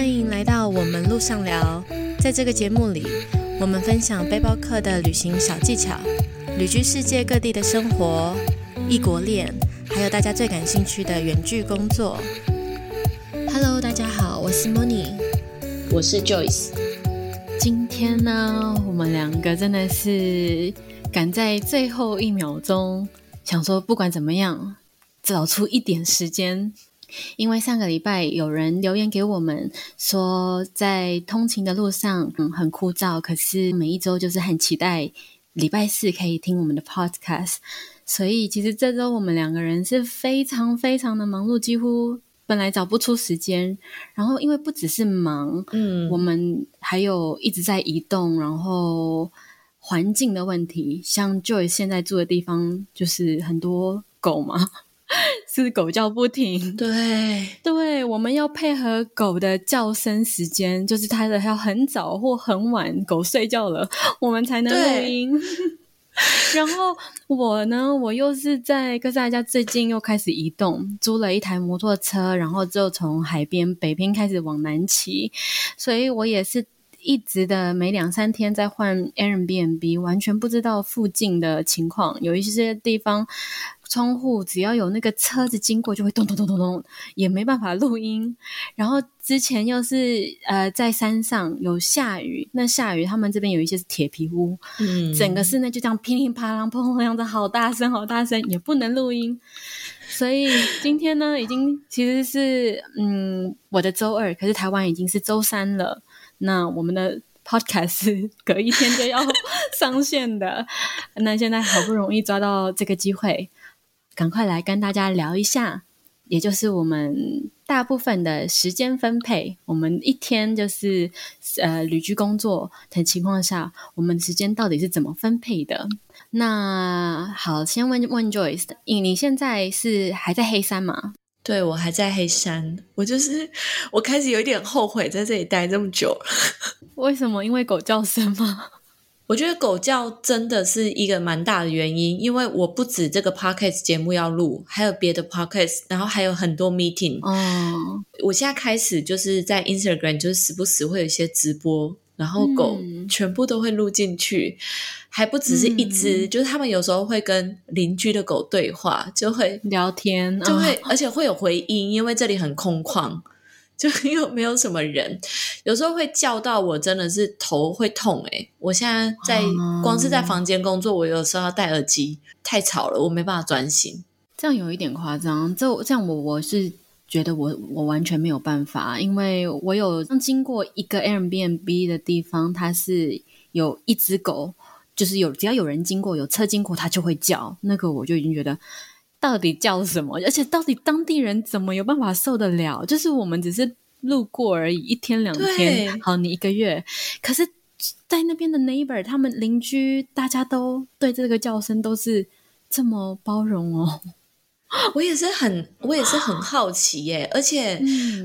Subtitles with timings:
[0.00, 1.84] 欢迎来到我们路上聊。
[2.18, 3.06] 在这个节目里，
[3.60, 5.94] 我们分享背包客的旅行小技巧、
[6.56, 8.34] 旅居世界各地的生活、
[8.88, 9.54] 异国恋，
[9.90, 12.18] 还有大家最感兴趣的远距工作。
[13.52, 15.06] Hello，大家好，我是 Moni，
[15.92, 16.70] 我是 Joyce。
[17.60, 20.72] 今天呢，我们两个真的是
[21.12, 23.06] 赶在最后一秒钟，
[23.44, 24.76] 想说不管怎么样，
[25.22, 26.72] 找出一点时间。
[27.36, 33.20] 因为上个礼拜有人留言给我们说，在通勤的路上，嗯，很枯燥。
[33.20, 35.10] 可是每一周就是很期待
[35.52, 37.56] 礼拜四可以听我们的 podcast。
[38.06, 43.78] 所以其实这周我们两个人是非常非常的忙碌，几乎本来找不出时间。
[44.14, 49.30] 然后因为不只是忙，嗯，我们还有一直在移动，然后
[49.78, 54.66] 环境的问题，像 Joy 现在住的地方就是很多狗嘛。
[55.52, 63.88] 是狗叫不停， 对 对，我们要配合狗的叫声时间，就是它的要很早或很晚，狗睡觉了，
[64.20, 65.32] 我们才能录音。
[66.54, 66.94] 然后
[67.28, 75.32] 我呢，我又是在哥斯达家最近又开始移动，租了一台摩托车，然后就从海边北边开始往南骑，
[75.76, 76.66] 所以我也是
[77.02, 83.26] 一直的每两三天在换 Airbnb，完全不知道附近的情况，有一些地方。
[83.88, 86.84] 窗户只要有那个车子经过，就会咚咚咚咚咚，
[87.16, 88.36] 也没办法录音。
[88.76, 99.40] 然后之前又是呃在山上有下雨，那下雨他们这边有一些是铁皮屋，嗯，整个室内就这样噼里啪啦砰砰样子，好大声好大声，也不能录音。
[100.08, 100.46] 所以
[100.80, 106.00] 今天呢，已经其实是嗯我的周二，可是台湾已经是周三了。
[106.40, 109.18] 那我们的 podcast 隔一天就要
[109.72, 110.66] 上线的，
[111.16, 113.48] 那现在好不容易抓到这个机会。
[114.14, 115.84] 赶快来跟大家聊一下，
[116.26, 119.56] 也就是我们大部分的时间分配。
[119.64, 121.10] 我们一天就是
[121.62, 125.88] 呃旅居工作的情况下，我们时间到底是怎么分配的？
[126.30, 131.14] 那好，先问问 Joyce，你你现在是还在黑山吗？
[131.50, 132.78] 对，我还在黑山。
[132.94, 133.50] 我就是
[133.90, 136.16] 我开始有点后悔在这里待这么久。
[136.94, 137.44] 为什么？
[137.44, 138.66] 因为狗叫声吗？
[139.26, 147.18] 我觉得狗叫真的是一个蛮大的原因，因为我不止这个 podcast 节目要录，还有别的 podcast，然后还有很多 meeting。
[147.22, 154.58] 哦，我现在开始就是在 Instagram，就是时不时会有一些直播，然后狗全部都会录进去，
[155.08, 163.22] 还不只是一只，就是他们有时候会跟邻居的狗对话，就会聊天，就会而且会有回音，因为这里很空旷。
[163.80, 165.18] 就 又没有什么人，
[165.64, 168.46] 有时候会叫到我，真的是头会痛哎！
[168.58, 169.42] 我现在在
[169.82, 174.04] 光是在房间工作，我有时候要戴耳机，太吵了，我没办法专心。
[174.36, 176.70] 这样有一点夸张，这这样我我是
[177.10, 183.20] 觉得我我完全没有办法，因为我有经过一个 Airbnb 的地方，它是
[183.52, 184.54] 有一只狗，
[184.96, 188.58] 就是有只要有人经过，有车经过，它就会叫，那个我就已经觉得。
[189.22, 190.16] 到底叫什么？
[190.24, 192.82] 而且到底当地人怎么有办法受得了？
[192.86, 196.82] 就是我们只是路过而已，一天两天，好，你一个月。
[197.20, 197.46] 可是，
[198.08, 202.26] 在那边的 neighbor，他们邻居，大家都对这个叫声都是
[202.70, 204.00] 这么包容哦。
[204.94, 207.28] 我也是很，我也是很好奇耶。
[207.34, 207.80] 而且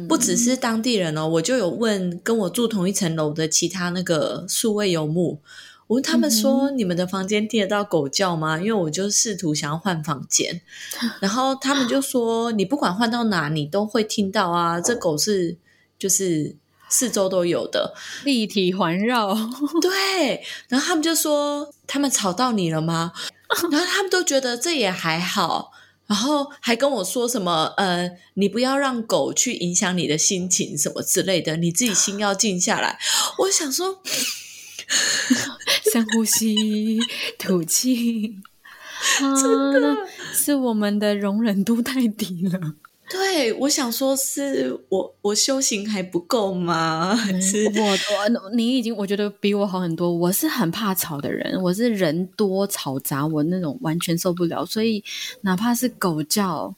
[0.07, 5.41] 不只是当地人哦，我就有问跟我住同一层楼的其他那个数位游牧。
[5.88, 10.61] 我问他们说：“你们的房间听得到狗叫吗？”因为我就试图想要换房间，
[11.22, 14.81] 然后他们就说：“你不管换到哪，你都会听到啊！
[14.81, 15.57] 这狗是
[16.00, 16.56] 就是
[16.89, 19.35] 四周都有的，立体环绕。”
[19.79, 23.12] 对，然后他们就说：“他们吵到你了吗？”
[23.72, 25.72] 然后他们都觉得这也还好，
[26.07, 32.99] 然后还跟我说什么：“呃，你不要让狗去影响你的心情什么之类的，你自己心要静下来。”
[33.39, 34.01] 我想说。
[35.91, 36.99] 深呼吸，
[37.39, 38.35] 吐气。
[39.19, 42.75] 真的是我们的容忍度太低了。
[43.10, 47.16] 对，我想说，是我我修行还不够吗？
[47.40, 50.12] 是我我你已经我觉得比我好很多。
[50.12, 54.66] 我是很怕吵的人，我是人多吵杂，我那种完全受不了。
[54.66, 55.04] 所以
[55.42, 56.74] 哪怕是狗叫，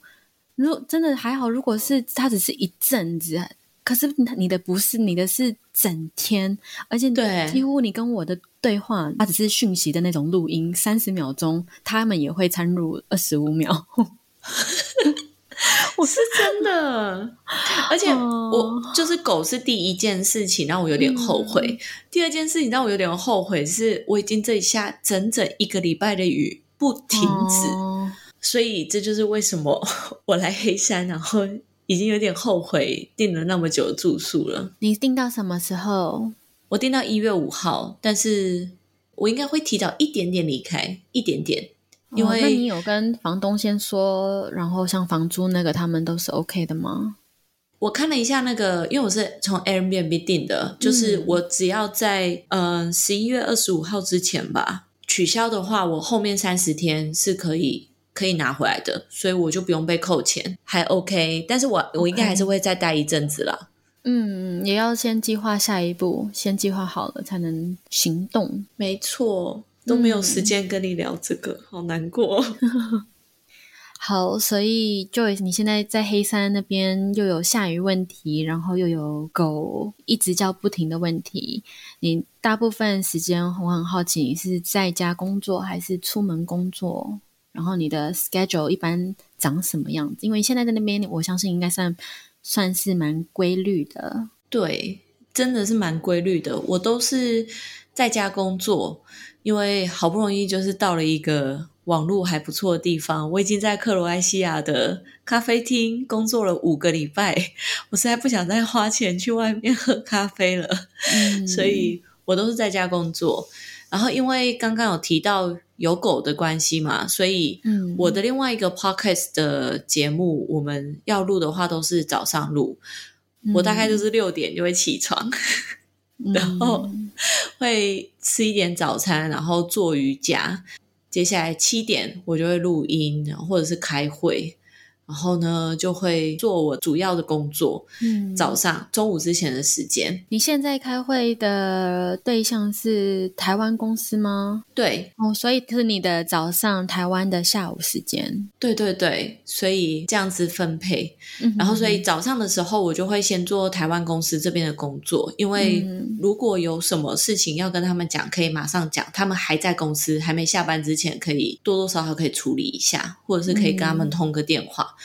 [0.56, 3.40] 如真的还好，如果是它只是一阵子。
[3.84, 6.58] 可是你的不是你的是整天，
[6.90, 13.88] 而且对几乎你跟我的对话，它只是讯息的那种录音，三十秒钟，他们也会掺入二十五秒。
[15.98, 17.36] 我是真的，
[17.90, 21.78] 而且我就是狗是第一件事情让我有点后悔，
[22.12, 27.68] 第二件事情让我有点后悔是我已经这一下整整一个礼拜的雨不停止，
[28.40, 29.88] 所以这就是为什么
[30.26, 31.48] 我来黑山，然后。
[31.90, 34.74] 已经有点后悔订了那么久的住宿了。
[34.80, 36.34] 你订到什么时候？
[36.68, 38.72] 我订到一月五号，但是
[39.16, 41.70] 我应该会提早一点点离开，一点点。
[42.16, 47.18] 因为那你有跟房东先说，然后像房租那个，他们都是 OK 的吗？
[47.80, 61.46] 我看了一下那个，因为我是从 Airbnb 订的，就是我只要在嗯十一月二十五号之前吧取消的话，我后面三十天是可以可以拿回来的，所以我就不用被扣钱，还 OK。
[61.48, 63.70] 但是我我应该还是会再待一阵子啦。
[64.06, 68.66] 嗯，也要先计划下一步，先计划好了才能行动。
[68.76, 72.44] 没错，都没有时间跟你聊这个，好难过。
[74.00, 81.64] 好，所以 Joyce，你现在在黑山那边又有下雨问题，然后又有狗一直叫不停的问题。
[82.02, 87.20] 你大部分时间我很好奇，你是在家工作还是出门工作？
[87.52, 90.18] 然后你的 schedule 一般长什么样子？
[90.22, 91.98] 因为现在在那边，我相信应该算
[92.44, 94.30] 算是蛮规律的。
[94.48, 95.00] 对，
[95.34, 96.60] 真的是蛮规律的。
[96.60, 97.48] 我都是
[97.96, 99.04] 在家工作，
[99.44, 101.68] 因为好不容易就是到了一个。
[101.88, 107.54] 网络还不错的地方，我已经在克罗埃西亚的咖啡厅工作了五个礼拜，
[107.92, 110.68] 我实在不想再花钱去外面喝咖啡了，
[111.48, 113.48] 所以我都是在家工作。
[113.90, 117.62] 然后因为刚刚有提到有狗的关系嘛，所以
[117.98, 122.78] 我的另外一个 podcast 的节目，我们要录的话都是早上录，
[123.54, 125.32] 我大概就是六点就会起床，
[126.18, 126.90] 然后
[127.58, 130.64] 会吃一点早餐，然后做瑜伽。
[131.10, 134.57] 接下来七点我就会录音，或者是开会。
[135.08, 137.86] 然后呢，就会做我主要的工作。
[138.02, 140.26] 嗯，早上、中午之前的时间。
[140.30, 144.66] 你现在开会的对象是台湾公司吗？
[144.74, 148.50] 对，哦，所以是你的早上，台湾的下午时间。
[148.60, 151.16] 对对对，所以这样子分配。
[151.58, 155.88] 然后，所以早上的时候，我就会先做台湾公司这边的工作，因为
[156.20, 159.06] 如果有什么事情要跟他们讲，可以马上讲。
[159.14, 164.96] 他们还在公司，还没下班之前，可以多多少少可以处理一下，或者是可以跟他们通个电话。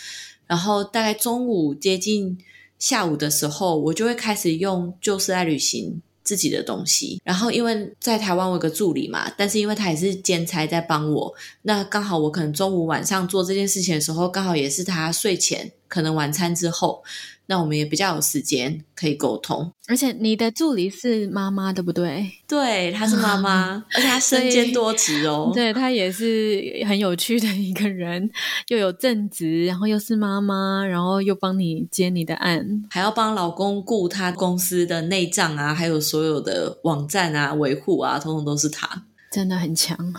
[0.47, 2.39] 然后大概中午接近
[2.79, 7.21] 下午的时候，我就会开始用就是爱旅行自己的东西。
[7.25, 17.05] 然后因为在台湾我有个助理嘛，但是因为他也是兼差在帮我，那刚好我可能中午晚上做这件事情的时候，刚好也是他睡前可能晚餐之后。
[17.47, 22.31] 那我们也比较有时间可以沟通，而且你的助理是妈妈，对不对？
[22.49, 25.51] 对，她是妈妈， 而且她身兼多职哦。
[25.53, 28.31] 对，她也是很有趣的一个人，
[28.69, 40.15] 又有正职，然后又是妈妈，然后又帮你接你的案，还要帮老公顾他公司的内账啊，还有所有的网站啊维护啊，通通都是她，真的很强。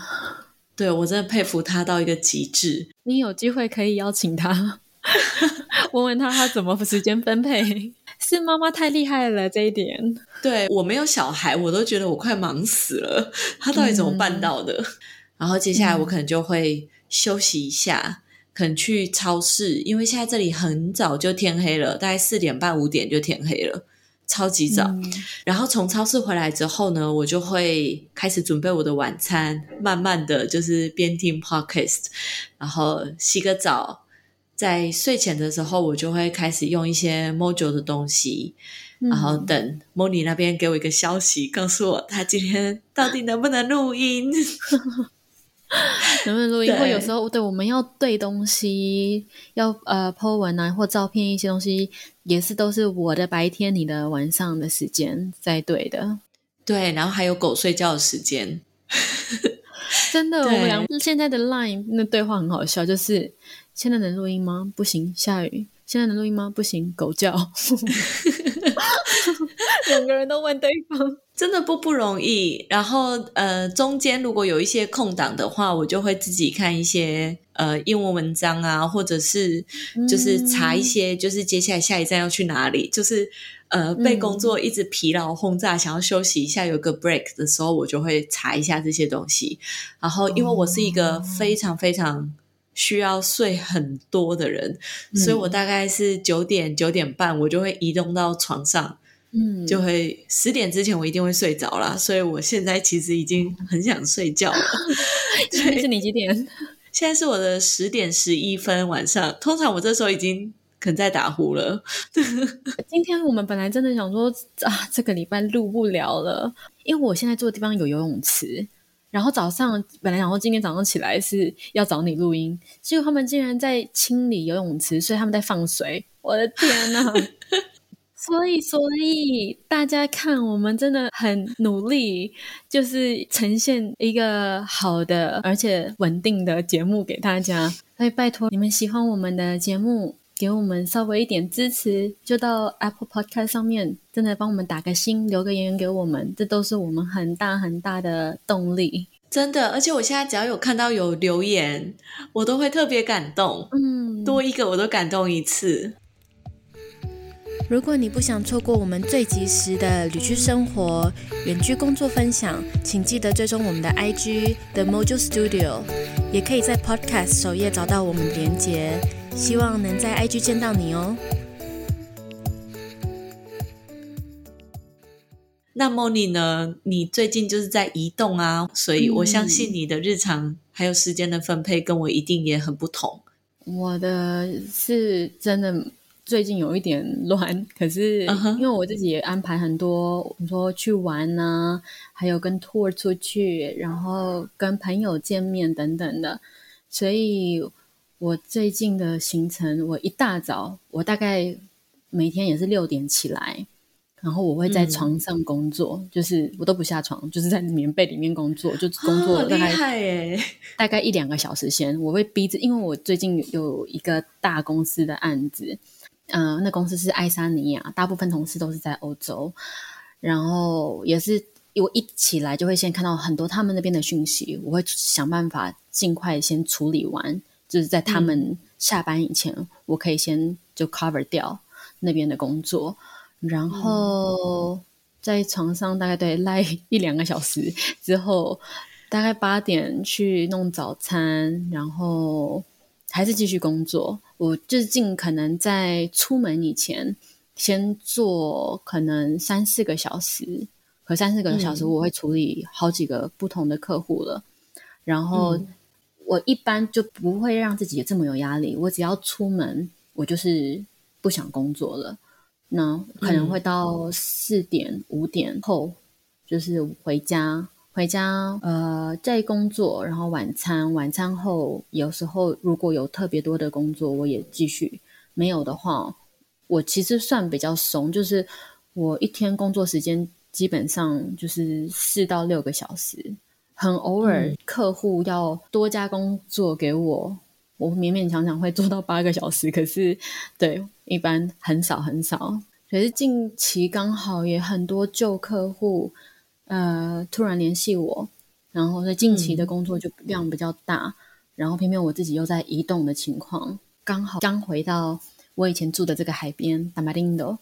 [0.76, 2.88] 对我真的佩服他到一个极致。
[3.04, 4.80] 你有机会可以邀请他。
[5.92, 7.92] 问问他，他怎么时间分配？
[8.18, 9.98] 是妈妈太厉害了这一点。
[10.42, 13.30] 对我没有小孩，我都觉得我快忙死了。
[13.60, 14.82] 他到底怎么办到的？
[15.36, 18.22] 然后接下来我可能就会休息一下，
[18.54, 23.84] 可能去超市，因为现在这里很早就天黑了，大概四点半五点就天黑了，
[24.26, 24.90] 超级早。
[25.44, 32.04] 然后从超市回来之后呢，我就会开始准备我的晚餐，慢慢的就是边听 podcast，
[32.56, 34.03] 然后洗个澡。
[34.56, 38.54] 在睡前的时候，我就会开始用一些 Mojo 的东西，
[39.00, 44.30] 然后等 Moni 那边给我一个消息，告诉我他今天到底能不能录音，
[46.24, 46.72] 能不能录音？
[46.76, 51.90] 会有时候对我们要对东西，要呃 po 文啊或照片一些东西，
[52.22, 56.20] 也是都是我的白天，你的晚上的时间在对的。
[56.64, 58.60] 对，然后还有狗睡觉的时间。
[60.12, 63.32] 真的，我们俩现在的 Line 那对话很好笑，就是。
[63.74, 64.70] 现在能录音吗？
[64.76, 65.66] 不行，下雨。
[65.84, 66.50] 现在能录音吗？
[66.54, 67.34] 不行，狗叫。
[69.88, 72.64] 两个人都问对方，真的不不容易。
[72.70, 79.64] 然后呃，中间如果有一些空档的话，我就会自己看一些呃英文文章啊，或者是
[80.08, 82.88] 就是查一些，就是接下来下一站要去哪里。
[82.88, 83.28] 就是
[83.68, 89.58] 呃被工作一直疲劳轰炸，想要休息一下，有个 break 的时候，我就会查一下这些东西。
[90.00, 92.32] 然后因为我是一个非常非常。
[92.74, 94.76] 需要睡很多的人，
[95.14, 98.98] 所以我大概是九点九点半，我就会移动到床上，
[99.30, 101.96] 嗯，就会十点之前我一定会睡着啦。
[101.96, 104.64] 所以我现在其实已经很想睡觉了。
[105.50, 106.48] 现在是你几点？
[106.92, 109.36] 现在是我的十点十一分晚上。
[109.40, 111.82] 通常我这时候已经可能在打呼了。
[112.86, 116.54] 今天我们本来真的想说啊，这个礼拜录不了了，
[116.84, 118.68] 因为我现在住的地方有游泳池。
[119.14, 126.04] 然后早上本来想说今天早上起来是要找你录音，结果他们竟然在清理游泳池，所以他们在放水。
[126.20, 127.12] 我的天哪！
[128.16, 132.32] 所以，所以大家看，我们真的很努力，
[132.68, 137.68] 就是呈现一个好的而且稳定的节目给大家。
[137.96, 149.06] 所以，拜托你们喜欢我们的节目，给我们稍微一点支持，就到 Apple Podcast 上面，真的帮我们打个心，留个言给我们，这都是我们很大很大的动力。
[149.30, 151.94] 真的，而且我现在只要有看到有留言，
[152.32, 153.68] 我都会特别感动。
[153.72, 155.94] 嗯，多一个我都感动一次。
[157.70, 161.10] 如果你不想错过我们最及时的旅居生活、
[161.46, 165.80] 远距工作分享，请记得追踪我们的 IG The Mojo Studio，
[166.32, 169.00] 也可以在 Podcast 首页找到我们连结。
[169.36, 171.16] 希望能在 IG 见到你哦。
[175.74, 176.76] 那么你呢？
[176.84, 183.20] 你最近就是在移动啊，所以我相信你的日常还有时间的分配跟我一定也很不同。
[183.64, 185.86] 我的是真的。
[186.26, 188.24] 最近有一点乱， 可是
[188.58, 191.82] 因为我自己也安排很多，你说去玩呢，
[192.14, 196.40] 还有跟 tour 出去，然后跟朋友见面等等的，
[196.88, 197.62] 所以
[198.18, 201.56] 我最近的行程，我一大早，我大概
[202.10, 203.66] 每天也是六点起来，
[204.20, 210.38] 然后我会在床上工作，就是我都不下床，就是在棉被里面工作，就工作大概
[210.76, 215.78] 大概一两个小时先，我会逼着，因为我最近有一个大公司的案子。
[216.28, 219.52] 嗯，那公司是爱沙尼亚，大部分同事都是在欧洲，
[220.20, 221.44] 然后也是
[221.74, 227.42] 我一起来就会先看到很多他们那边的讯息，我会想办法尽快先处理完，
[227.74, 229.52] 就是在他们下班以前，
[229.86, 231.58] 我可以先就 cover 掉
[231.98, 232.96] 那边的工作，
[233.40, 234.78] 然后
[235.20, 238.60] 在床上大概对赖一两个小时之后，
[239.08, 242.62] 大概八点去弄早餐，然后
[243.10, 244.20] 还是继续工作。
[244.36, 247.16] 我就是尽可能在出门以前，
[247.56, 250.68] 先做可能三四个小时，
[251.02, 254.44] 可三四个小时我会处理好几个不同的客户了。
[255.02, 255.58] 然后
[256.26, 258.76] 我一般就不会让自己这么有压力。
[258.76, 260.84] 我只要出门，我就是
[261.20, 262.18] 不想工作了。
[262.68, 265.92] 那可能会到四点五点后，
[266.46, 267.68] 就是回家。
[267.96, 274.98] 回家，呃，在工作，然后晚餐，晚餐后，有时候如果有特别多的工作，我也继续；
[275.32, 276.12] 没有的话，
[276.66, 278.44] 我其实算比较松，就是
[278.94, 283.32] 我一天工作时间基本上就是四到六个小时，
[283.84, 287.38] 很偶尔客户要多加工作给我，
[287.76, 290.16] 我勉勉强强会做到八个小时，可是
[290.56, 292.58] 对，一般很少很少。
[292.90, 296.12] 可是近期刚好也很多旧客户。
[296.66, 298.26] 呃，突然联系我，
[298.72, 301.14] 然后在近期的工作就量比较大，
[301.56, 305.20] 然后偏偏我自己又在移动的情况，刚好刚回到
[305.56, 307.58] 我以前住的这个海边达马丁的，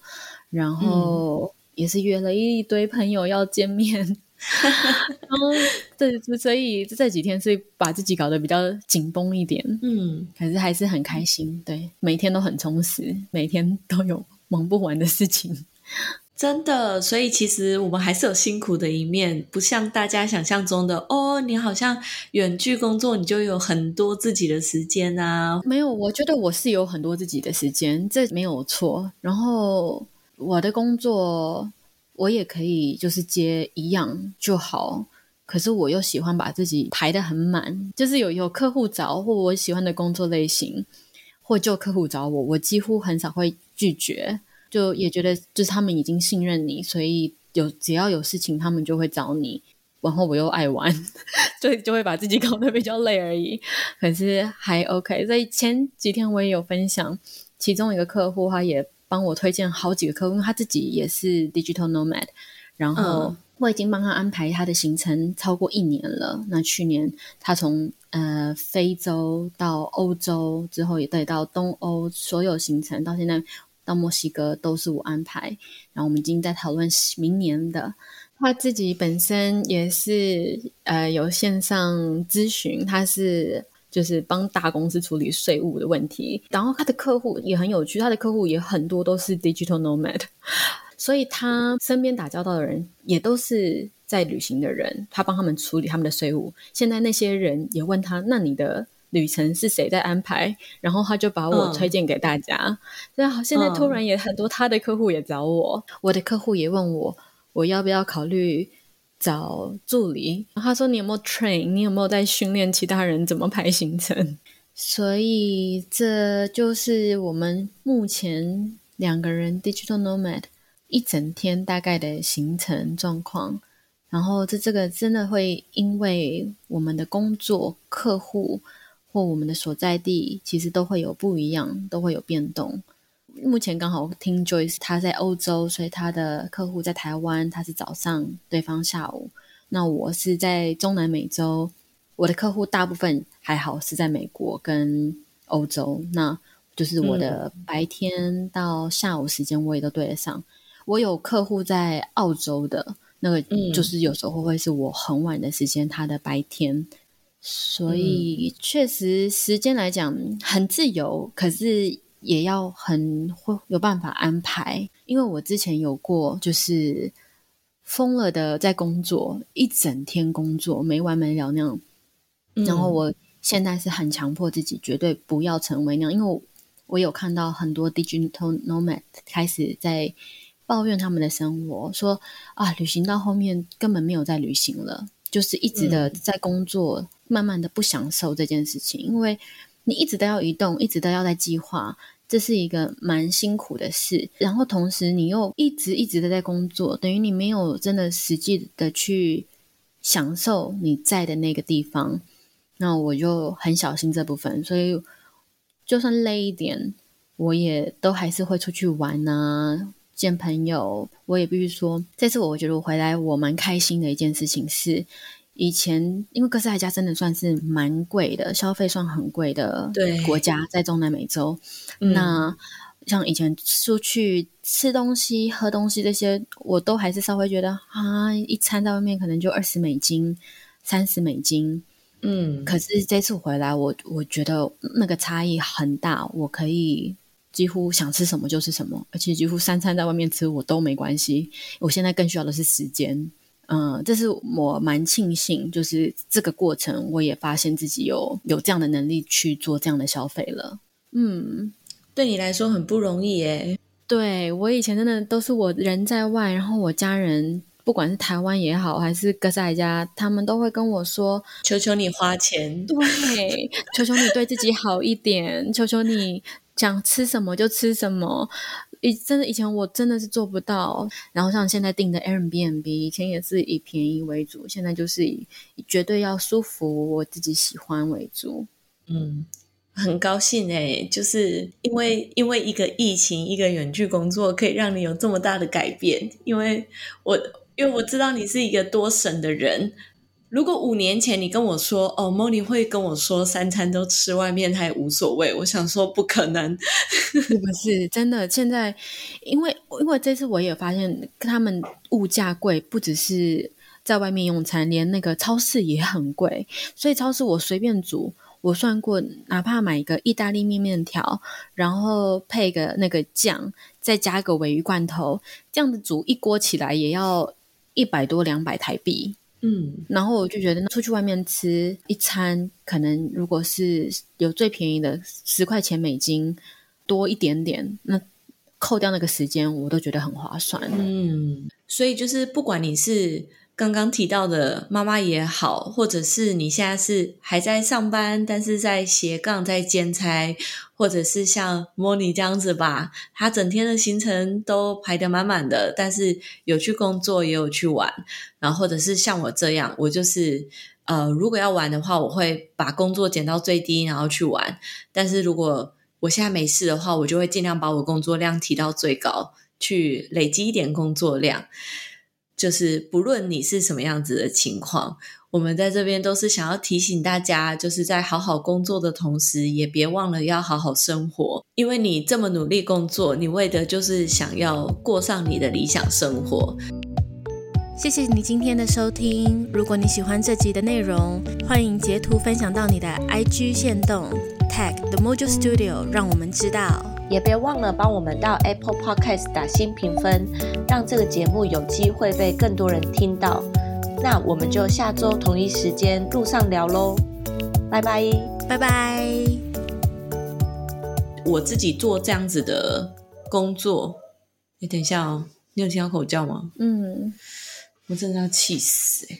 [0.51, 4.17] 然后也是约了一堆朋友要见面，
[5.29, 5.51] 然后
[5.97, 15.65] 这所以这几天是把自己搞得比较紧绷一点，嗯，可是还是很开心，对，每天都很充实，每天都有忙不完的事情。
[16.35, 21.41] 真的，所以其实我们还是有辛苦的一面，不像大家想象中的哦。
[21.41, 21.97] 你好像
[22.33, 25.61] 远距工作，你就有很多自己的时间啊。
[25.65, 29.13] 没有，我觉得我是有很多自己的时间，这没有错。
[29.21, 30.05] 然后
[30.37, 31.71] 我的工作，
[32.23, 35.07] 我也可以就是接一样就好。
[35.45, 40.87] 可是我又喜欢把自己排的很满，就是有有客户找或我喜欢的工作类型，
[41.43, 44.41] 或就客户找我，我几乎很少会拒绝。
[44.71, 49.61] 就也觉得，就是他们已经信任你，所以有只要有事情，他们就会找你。
[50.01, 50.91] 然后我又爱玩，
[51.61, 53.61] 所以就会把自己搞得比较累而已。
[54.01, 55.27] 可是还 OK。
[55.27, 57.19] 所以前几天我也有分享，
[57.59, 62.29] 其中一个客户，他也帮我推荐好几个客户，因为他自己也是 digital nomad。
[62.79, 66.43] 然后我已经帮他安排他的行程超过一年了。
[66.49, 73.43] 那去年他从呃非洲到欧洲之后，也带到东欧，所有行程到现在。
[73.85, 75.59] 到墨西哥都是我安排，
[75.93, 77.93] 然后我们已经在讨论明年的。
[78.39, 86.43] 他自己本身也是呃有线上咨询，他是就是帮大公司处理税务的问题。
[86.51, 90.23] 然后他的客户也很有趣，他的客户也很多都是 digital nomad，
[90.99, 96.53] 所以他身边打交道的人也都是在旅行的人，他帮他们处理他们的税务。
[96.73, 98.89] 现在那些人也问他，那你的？
[99.13, 100.57] 旅程是谁在安排？
[100.81, 102.79] 然后他就把我推荐给大家。
[103.15, 107.15] 然后现在突然也很多他的客户也找我，我的客户也问我，
[107.53, 108.67] 我要不要考虑
[109.23, 110.45] 找助理？
[110.57, 111.71] 他说你有没有 train？
[111.71, 114.37] 你有没有在训练其他人怎么排行程？
[114.75, 120.43] 所以这就是我们目前两个人 digital nomad
[120.89, 123.61] 一整天大概的行程状况。
[124.11, 128.61] 然后这这个真的会因为我们的工作、客户
[129.11, 132.83] 或我们的所在地，其实都会有不一样，都会有变动。
[133.43, 139.31] 目前刚好听 Joyce 他在欧洲，所以他的客户在台湾，他是早上，对方下午。
[139.69, 141.71] 那我是在中南美洲，
[142.17, 146.39] 我的客户大部分还好是在美国跟欧洲，那
[146.77, 150.45] 就是我的白天到下午时间我也都对得上。
[150.85, 153.41] 我有客户在澳洲的，那个
[153.73, 156.87] 就是有时候会是我很晚的时间，他的白天，
[157.41, 161.99] 所以确实时间来讲很自由，可是。
[162.23, 167.13] 也要很会有办法安排，因为我之前有过就是
[167.83, 171.79] 疯了的在工作，一整天工作没完没了那样。
[172.55, 176.41] 然后我现在是很强迫自己，绝对不要成为那样，因为我
[176.87, 180.15] 我有看到很多 digital nomad 开始在
[180.67, 182.21] 抱怨他们的生活，说
[182.55, 189.39] 啊，旅行到后面根本没有在旅行了，就是一直的在工作，慢慢的不享受这件事情，因为
[189.85, 191.97] 你一直都要移动，一直都要在计划。
[192.33, 199.47] 这是一个蛮辛苦的事，然后同时你又一直一直的在工作，等于你没有真的实际的去
[200.01, 202.23] 享受你在的那个地方。
[202.79, 204.99] 那我就很小心这部分，所以
[205.85, 206.95] 就算累一点，
[207.37, 211.11] 我也都还是会出去玩啊，见朋友。
[211.27, 215.05] 我也必须说，这次我觉得我回来我蛮开心的一件事情是。
[215.55, 219.93] 以前因为哥斯达黎加真的算是蛮贵的，消费算很贵的
[220.27, 221.59] 国家，在中南美洲。
[221.99, 222.57] 那
[223.07, 230.37] 像以前出去吃东西、喝东西这些，我都还是稍微觉得啊，一餐在外面可能就二十美金、
[230.83, 231.83] 三十美金。
[232.23, 236.25] 嗯，可是这次回来，我我觉得那个差异很大。
[236.33, 237.17] 我可以
[237.53, 241.51] 几乎想吃什么就是什么，而且几乎三餐在外面吃我都没关系。
[241.81, 243.31] 我现在更需要的是时间。
[243.69, 250.81] 嗯，这是我蛮庆幸，就是这个过程，我也发现自己有有这样的能力去做这样的消费了。
[251.13, 251.73] 嗯，
[252.15, 253.79] 对你来说很不容易耶。
[254.07, 266.43] 对我以前真的都是我人在外，然后我家人不管是台湾也好，还是哥在家，他们都会跟我说：“求求你花钱，对，求求你对自己好一点，求求你
[266.77, 268.49] 想吃什么就吃什么。”
[269.05, 275.45] 以真的以前我真的是做不到，然后像现在订的 Airbnb，以前也是以便宜为主，现在就是以
[275.89, 278.65] 绝对要舒服，我自己喜欢为主。
[279.09, 279.45] 嗯，
[279.93, 286.31] 很高兴哎，就是因为因为一个疫情，一个远距工作，可以让你有这么大的改变。
[286.45, 286.87] 因为
[287.25, 287.37] 我
[287.75, 289.93] 因为我知道你是一个多省的人。
[290.53, 295.55] 如果五年前你跟我说，哦，Moni 会跟我说三餐都吃外面，他也无所谓。
[295.55, 296.77] 我想说不可能，
[297.33, 298.47] 不是真的。
[298.51, 298.95] 现在，
[299.41, 303.73] 因为因为这次我也发现，他们物价贵，不只是
[304.05, 306.67] 在外面用餐，连那个超市也很贵。
[306.95, 311.41] 所以超市我随便煮，我算过，哪怕买一个意大利面面条，
[311.75, 315.41] 然后配个那个酱，再加个尾鱼罐头，
[315.73, 317.55] 这样子煮一锅起来也要
[317.95, 319.37] 一百多两百台币。
[319.63, 326.57] 嗯，然后我就觉得，出去外面吃一餐，可能如果是有最便宜的十块钱美金
[327.07, 328.21] 多一点点，那
[328.79, 330.83] 扣掉那个时间，我都觉得很划算。
[330.99, 333.47] 嗯，所以就是不管你是。
[333.83, 340.57] 刚刚提到的妈妈也好，或者是你现在是还在上班，但是在斜杠在兼差，
[340.95, 348.09] 或者是像莫妮这样子吧，他整天的行程都排得满满的，但是有去工作也有去玩，
[348.61, 350.69] 然后或者是像我这样，我就是
[351.07, 354.79] 呃，如果要玩的话，我会把工作减到最低，然后去玩。
[355.11, 361.67] 但是如果我现在没事的话，我就会尽量把我工作量提到最高，去累积一点工作量。
[362.57, 365.17] 就是不论你是什么样子的情况，
[365.51, 371.65] 我们在这边都是想要提醒大家，就是在好好工作的同时，也别忘了要好好生活。
[371.75, 376.77] 因为你这么努力工作，你为的就是想要过上你的理想生活。
[377.97, 379.69] 谢谢你今天的收听。
[379.73, 384.29] 如果你喜欢这集的内容，欢迎截图分享到你的 IG 线动
[384.71, 387.05] ，tag the Mojo Studio，让我们知道。
[387.33, 390.47] 也别忘了帮我们到 Apple Podcast 打新评分，
[390.87, 393.65] 让这个节目有机会被更多人听到。
[394.23, 397.17] 那我们就下周同一时间路上聊喽，
[397.91, 398.31] 拜拜
[398.69, 399.27] 拜拜。
[401.47, 403.15] 我自己做这样子的
[403.49, 404.17] 工作，
[404.81, 406.71] 你等一下哦，你有听到口叫吗？
[406.79, 407.33] 嗯，
[408.09, 409.39] 我真的要气死哎。